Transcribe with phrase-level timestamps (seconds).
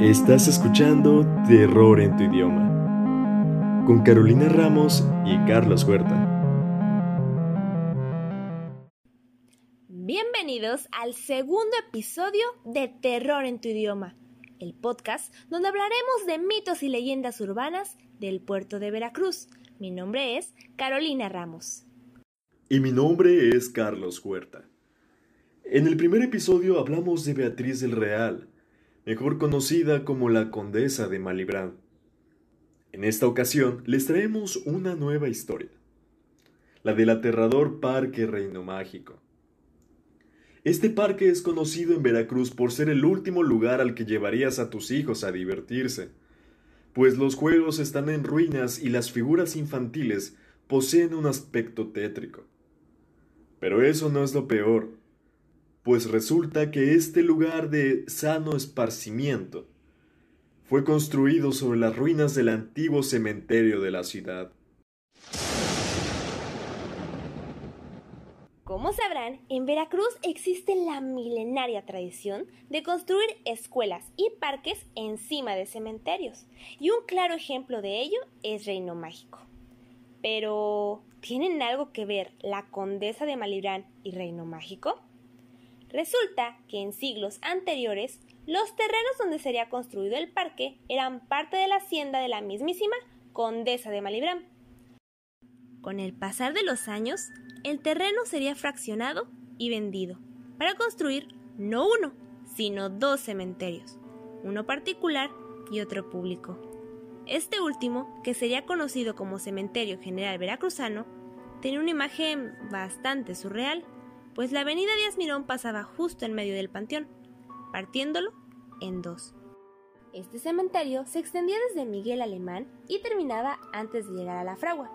[0.00, 6.38] Estás escuchando Terror en tu idioma con Carolina Ramos y Carlos Huerta.
[9.88, 14.16] Bienvenidos al segundo episodio de Terror en tu idioma,
[14.58, 19.48] el podcast donde hablaremos de mitos y leyendas urbanas del puerto de Veracruz.
[19.78, 21.84] Mi nombre es Carolina Ramos.
[22.70, 24.66] Y mi nombre es Carlos Huerta.
[25.62, 28.48] En el primer episodio hablamos de Beatriz del Real,
[29.06, 31.72] mejor conocida como la Condesa de Malibrán.
[32.92, 35.70] En esta ocasión les traemos una nueva historia,
[36.82, 39.18] la del aterrador Parque Reino Mágico.
[40.64, 44.68] Este parque es conocido en Veracruz por ser el último lugar al que llevarías a
[44.68, 46.10] tus hijos a divertirse,
[46.92, 50.36] pues los juegos están en ruinas y las figuras infantiles
[50.66, 52.44] poseen un aspecto tétrico.
[53.60, 54.99] Pero eso no es lo peor
[55.82, 59.66] pues resulta que este lugar de sano esparcimiento
[60.64, 64.52] fue construido sobre las ruinas del antiguo cementerio de la ciudad.
[68.64, 75.66] Como sabrán, en Veracruz existe la milenaria tradición de construir escuelas y parques encima de
[75.66, 76.46] cementerios,
[76.78, 79.40] y un claro ejemplo de ello es Reino Mágico.
[80.22, 85.00] Pero, ¿tienen algo que ver la Condesa de Malibrán y Reino Mágico?
[85.92, 91.66] Resulta que en siglos anteriores, los terrenos donde sería construido el parque eran parte de
[91.66, 92.94] la hacienda de la mismísima
[93.32, 94.48] Condesa de Malibrán.
[95.80, 97.30] Con el pasar de los años,
[97.64, 100.18] el terreno sería fraccionado y vendido
[100.58, 102.12] para construir no uno,
[102.54, 103.98] sino dos cementerios,
[104.44, 105.30] uno particular
[105.72, 106.58] y otro público.
[107.26, 111.06] Este último, que sería conocido como Cementerio General Veracruzano,
[111.62, 113.84] tenía una imagen bastante surreal
[114.40, 117.06] pues la avenida Díaz Mirón pasaba justo en medio del panteón,
[117.72, 118.32] partiéndolo
[118.80, 119.34] en dos.
[120.14, 124.90] Este cementerio se extendía desde Miguel Alemán y terminaba antes de llegar a la fragua.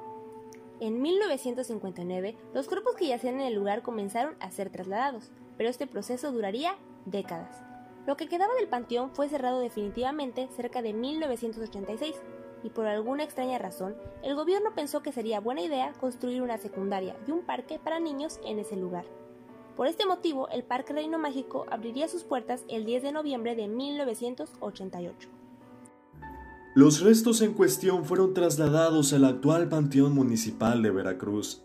[0.79, 5.85] En 1959, los cuerpos que yacían en el lugar comenzaron a ser trasladados, pero este
[5.85, 7.61] proceso duraría décadas.
[8.07, 12.15] Lo que quedaba del panteón fue cerrado definitivamente cerca de 1986,
[12.63, 17.15] y por alguna extraña razón, el gobierno pensó que sería buena idea construir una secundaria
[17.27, 19.05] y un parque para niños en ese lugar.
[19.75, 23.67] Por este motivo, el Parque Reino Mágico abriría sus puertas el 10 de noviembre de
[23.67, 25.27] 1988.
[26.75, 31.61] Los restos en cuestión fueron trasladados al actual Panteón Municipal de Veracruz.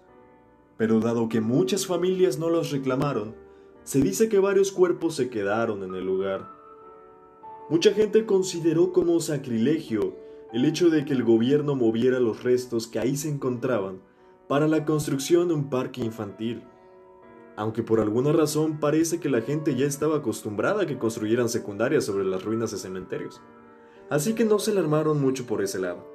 [0.76, 3.36] Pero dado que muchas familias no los reclamaron,
[3.84, 6.50] se dice que varios cuerpos se quedaron en el lugar.
[7.68, 10.16] Mucha gente consideró como sacrilegio
[10.52, 14.00] el hecho de que el gobierno moviera los restos que ahí se encontraban
[14.48, 16.64] para la construcción de un parque infantil
[17.60, 22.06] aunque por alguna razón parece que la gente ya estaba acostumbrada a que construyeran secundarias
[22.06, 23.42] sobre las ruinas de cementerios.
[24.08, 26.08] Así que no se alarmaron mucho por ese lado.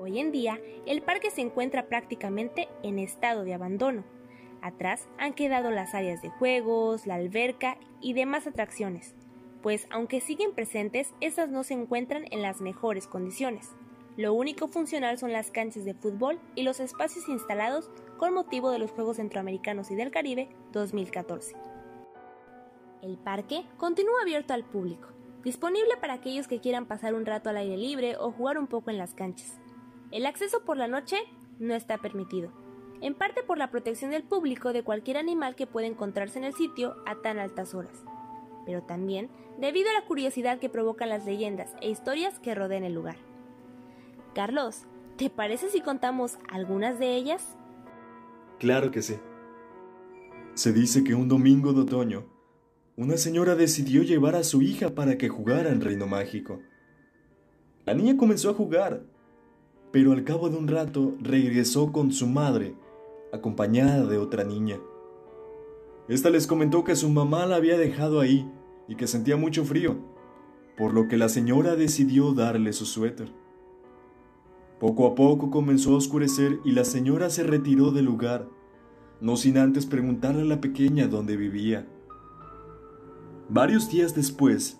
[0.00, 4.04] Hoy en día, el parque se encuentra prácticamente en estado de abandono.
[4.62, 9.14] Atrás han quedado las áreas de juegos, la alberca y demás atracciones,
[9.62, 13.76] pues aunque siguen presentes, estas no se encuentran en las mejores condiciones.
[14.16, 18.78] Lo único funcional son las canchas de fútbol y los espacios instalados con motivo de
[18.78, 21.54] los Juegos Centroamericanos y del Caribe 2014.
[23.02, 25.08] El parque continúa abierto al público,
[25.44, 28.90] disponible para aquellos que quieran pasar un rato al aire libre o jugar un poco
[28.90, 29.58] en las canchas.
[30.10, 31.18] El acceso por la noche
[31.58, 32.50] no está permitido,
[33.02, 36.54] en parte por la protección del público de cualquier animal que pueda encontrarse en el
[36.54, 38.02] sitio a tan altas horas,
[38.64, 39.28] pero también
[39.58, 43.16] debido a la curiosidad que provocan las leyendas e historias que rodean el lugar.
[44.36, 44.82] Carlos,
[45.16, 47.56] ¿te parece si contamos algunas de ellas?
[48.58, 49.14] Claro que sí.
[50.52, 52.26] Se dice que un domingo de otoño,
[52.98, 56.60] una señora decidió llevar a su hija para que jugara en Reino Mágico.
[57.86, 59.04] La niña comenzó a jugar,
[59.90, 62.74] pero al cabo de un rato regresó con su madre,
[63.32, 64.78] acompañada de otra niña.
[66.08, 68.46] Esta les comentó que su mamá la había dejado ahí
[68.86, 69.96] y que sentía mucho frío,
[70.76, 73.45] por lo que la señora decidió darle su suéter.
[74.78, 78.46] Poco a poco comenzó a oscurecer y la señora se retiró del lugar,
[79.20, 81.86] no sin antes preguntarle a la pequeña dónde vivía.
[83.48, 84.78] Varios días después,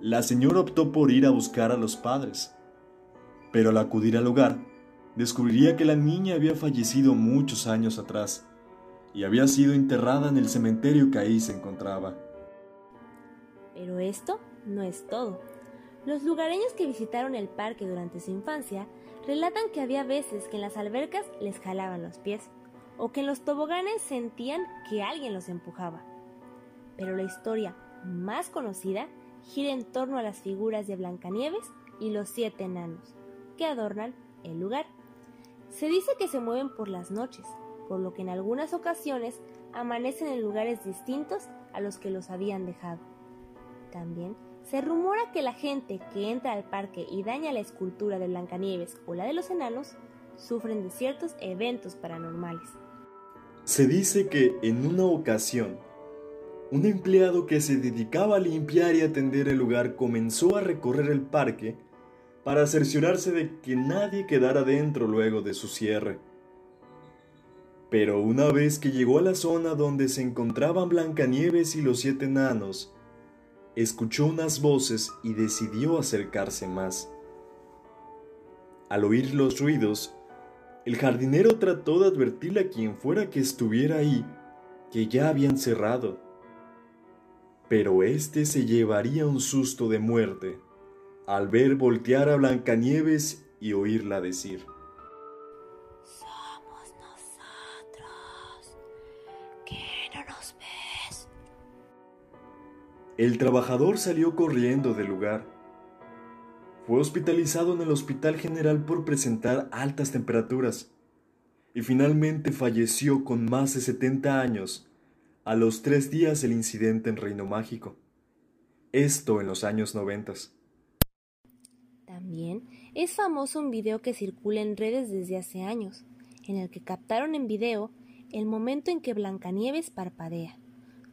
[0.00, 2.54] la señora optó por ir a buscar a los padres,
[3.52, 4.58] pero al acudir al hogar,
[5.14, 8.46] descubriría que la niña había fallecido muchos años atrás
[9.14, 12.16] y había sido enterrada en el cementerio que ahí se encontraba.
[13.74, 15.40] Pero esto no es todo.
[16.06, 18.86] Los lugareños que visitaron el parque durante su infancia
[19.28, 22.48] relatan que había veces que en las albercas les jalaban los pies
[22.96, 26.02] o que en los toboganes sentían que alguien los empujaba.
[26.96, 27.76] Pero la historia
[28.06, 29.06] más conocida
[29.44, 31.70] gira en torno a las figuras de Blancanieves
[32.00, 33.14] y los siete enanos,
[33.58, 34.14] que adornan
[34.44, 34.86] el lugar.
[35.68, 37.44] Se dice que se mueven por las noches,
[37.86, 39.42] por lo que en algunas ocasiones
[39.74, 43.00] amanecen en lugares distintos a los que los habían dejado.
[43.92, 44.36] También
[44.70, 48.98] se rumora que la gente que entra al parque y daña la escultura de Blancanieves
[49.06, 49.96] o la de los enanos
[50.36, 52.68] sufren de ciertos eventos paranormales.
[53.64, 55.78] Se dice que en una ocasión,
[56.70, 61.22] un empleado que se dedicaba a limpiar y atender el lugar comenzó a recorrer el
[61.22, 61.76] parque
[62.44, 66.18] para cerciorarse de que nadie quedara dentro luego de su cierre.
[67.90, 72.26] Pero una vez que llegó a la zona donde se encontraban Blancanieves y los siete
[72.26, 72.94] enanos,
[73.82, 77.10] escuchó unas voces y decidió acercarse más.
[78.88, 80.14] Al oír los ruidos,
[80.84, 84.24] el jardinero trató de advertirle a quien fuera que estuviera ahí
[84.90, 86.18] que ya habían cerrado.
[87.68, 90.58] Pero éste se llevaría un susto de muerte
[91.26, 94.64] al ver voltear a Blancanieves y oírla decir:
[103.18, 105.44] El trabajador salió corriendo del lugar.
[106.86, 110.92] Fue hospitalizado en el Hospital General por presentar altas temperaturas
[111.74, 114.88] y finalmente falleció con más de 70 años
[115.44, 117.96] a los tres días del incidente en Reino Mágico.
[118.92, 120.54] Esto en los años noventas.
[122.06, 126.04] También es famoso un video que circula en redes desde hace años,
[126.46, 127.90] en el que captaron en video
[128.30, 130.56] el momento en que Blancanieves parpadea.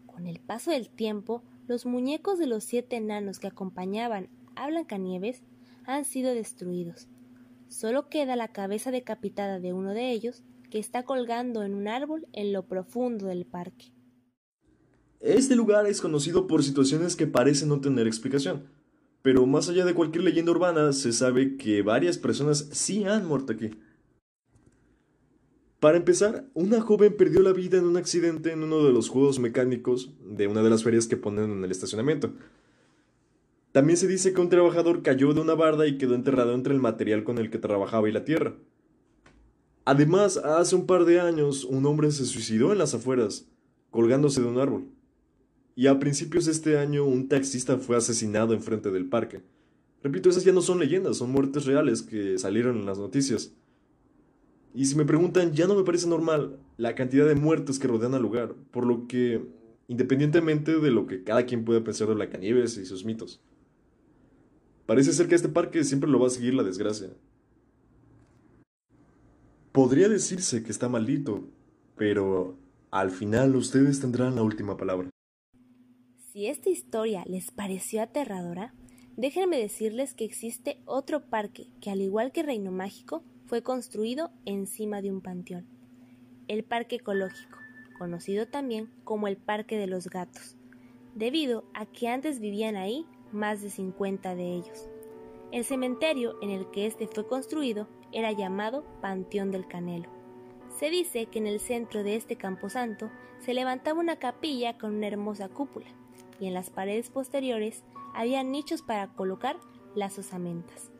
[0.05, 5.41] Con el paso del tiempo, los muñecos de los siete enanos que acompañaban a Blancanieves
[5.85, 7.07] han sido destruidos.
[7.67, 12.27] Solo queda la cabeza decapitada de uno de ellos que está colgando en un árbol
[12.33, 13.91] en lo profundo del parque.
[15.19, 18.67] Este lugar es conocido por situaciones que parecen no tener explicación.
[19.21, 23.53] Pero más allá de cualquier leyenda urbana, se sabe que varias personas sí han muerto
[23.53, 23.71] aquí.
[25.85, 29.37] Para empezar, una joven perdió la vida en un accidente en uno de los juegos
[29.37, 32.33] mecánicos de una de las ferias que ponen en el estacionamiento.
[33.71, 36.79] También se dice que un trabajador cayó de una barda y quedó enterrado entre el
[36.79, 38.55] material con el que trabajaba y la tierra.
[39.85, 43.47] Además, hace un par de años, un hombre se suicidó en las afueras,
[43.91, 44.87] colgándose de un árbol
[45.75, 49.43] y a principios de este año un taxista fue asesinado enfrente del parque.
[50.01, 53.53] Repito, esas ya no son leyendas, son muertes reales que salieron en las noticias.
[54.75, 58.13] Y si me preguntan, ya no me parece normal la cantidad de muertes que rodean
[58.13, 59.41] al lugar, por lo que,
[59.87, 63.39] independientemente de lo que cada quien pueda pensar de la caníbales y sus mitos,
[64.85, 67.07] parece ser que este parque siempre lo va a seguir la desgracia.
[69.71, 71.47] Podría decirse que está maldito,
[71.95, 72.57] pero
[72.91, 75.09] al final ustedes tendrán la última palabra.
[76.33, 78.73] Si esta historia les pareció aterradora,
[79.15, 85.01] déjenme decirles que existe otro parque que, al igual que Reino Mágico, fue construido encima
[85.01, 85.67] de un panteón.
[86.47, 87.59] El Parque Ecológico,
[87.97, 90.57] conocido también como el Parque de los Gatos,
[91.13, 94.89] debido a que antes vivían ahí más de 50 de ellos.
[95.51, 100.09] El cementerio en el que este fue construido era llamado Panteón del Canelo.
[100.79, 103.09] Se dice que en el centro de este camposanto
[103.39, 105.87] se levantaba una capilla con una hermosa cúpula,
[106.39, 107.83] y en las paredes posteriores
[108.13, 109.57] había nichos para colocar
[109.93, 110.91] las osamentas.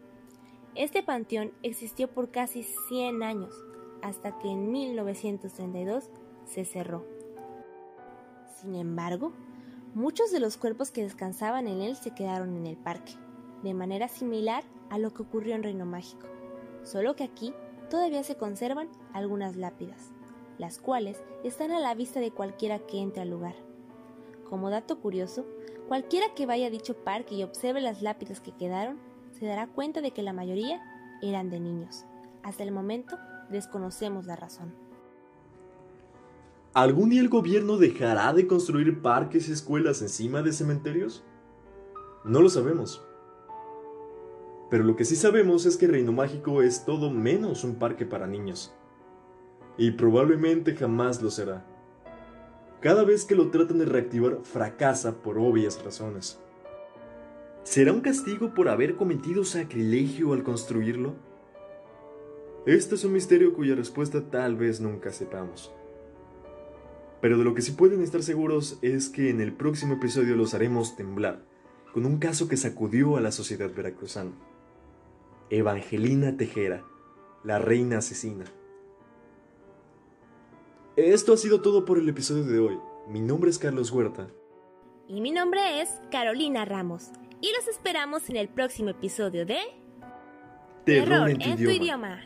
[0.76, 3.56] Este panteón existió por casi 100 años,
[4.02, 6.10] hasta que en 1932
[6.44, 7.06] se cerró.
[8.62, 9.32] Sin embargo,
[9.94, 13.14] muchos de los cuerpos que descansaban en él se quedaron en el parque,
[13.64, 16.28] de manera similar a lo que ocurrió en Reino Mágico,
[16.84, 17.54] solo que aquí
[17.90, 20.12] todavía se conservan algunas lápidas,
[20.58, 23.56] las cuales están a la vista de cualquiera que entre al lugar.
[24.50, 25.46] Como dato curioso,
[25.88, 29.00] cualquiera que vaya a dicho parque y observe las lápidas que quedaron,
[29.38, 30.82] se dará cuenta de que la mayoría
[31.22, 32.06] eran de niños.
[32.44, 33.18] Hasta el momento
[33.50, 34.74] desconocemos la razón.
[36.74, 41.24] ¿Algún día el gobierno dejará de construir parques y escuelas encima de cementerios?
[42.24, 43.06] No lo sabemos.
[44.70, 48.28] Pero lo que sí sabemos es que Reino Mágico es todo menos un parque para
[48.28, 48.74] niños.
[49.78, 51.66] Y probablemente jamás lo será.
[52.82, 56.40] Cada vez que lo tratan de reactivar, fracasa por obvias razones.
[57.66, 61.16] ¿Será un castigo por haber cometido sacrilegio al construirlo?
[62.68, 65.74] Este es un misterio cuya respuesta tal vez nunca sepamos.
[67.22, 70.54] Pero de lo que sí pueden estar seguros es que en el próximo episodio los
[70.54, 71.44] haremos temblar
[71.92, 74.34] con un caso que sacudió a la sociedad veracruzana.
[75.50, 76.86] Evangelina Tejera,
[77.44, 78.46] la reina asesina.
[80.98, 82.78] Esto ha sido todo por el episodio de hoy.
[83.10, 84.28] Mi nombre es Carlos Huerta.
[85.08, 87.10] Y mi nombre es Carolina Ramos.
[87.42, 89.60] Y los esperamos en el próximo episodio de
[90.86, 92.22] Terror, en, tu, idioma.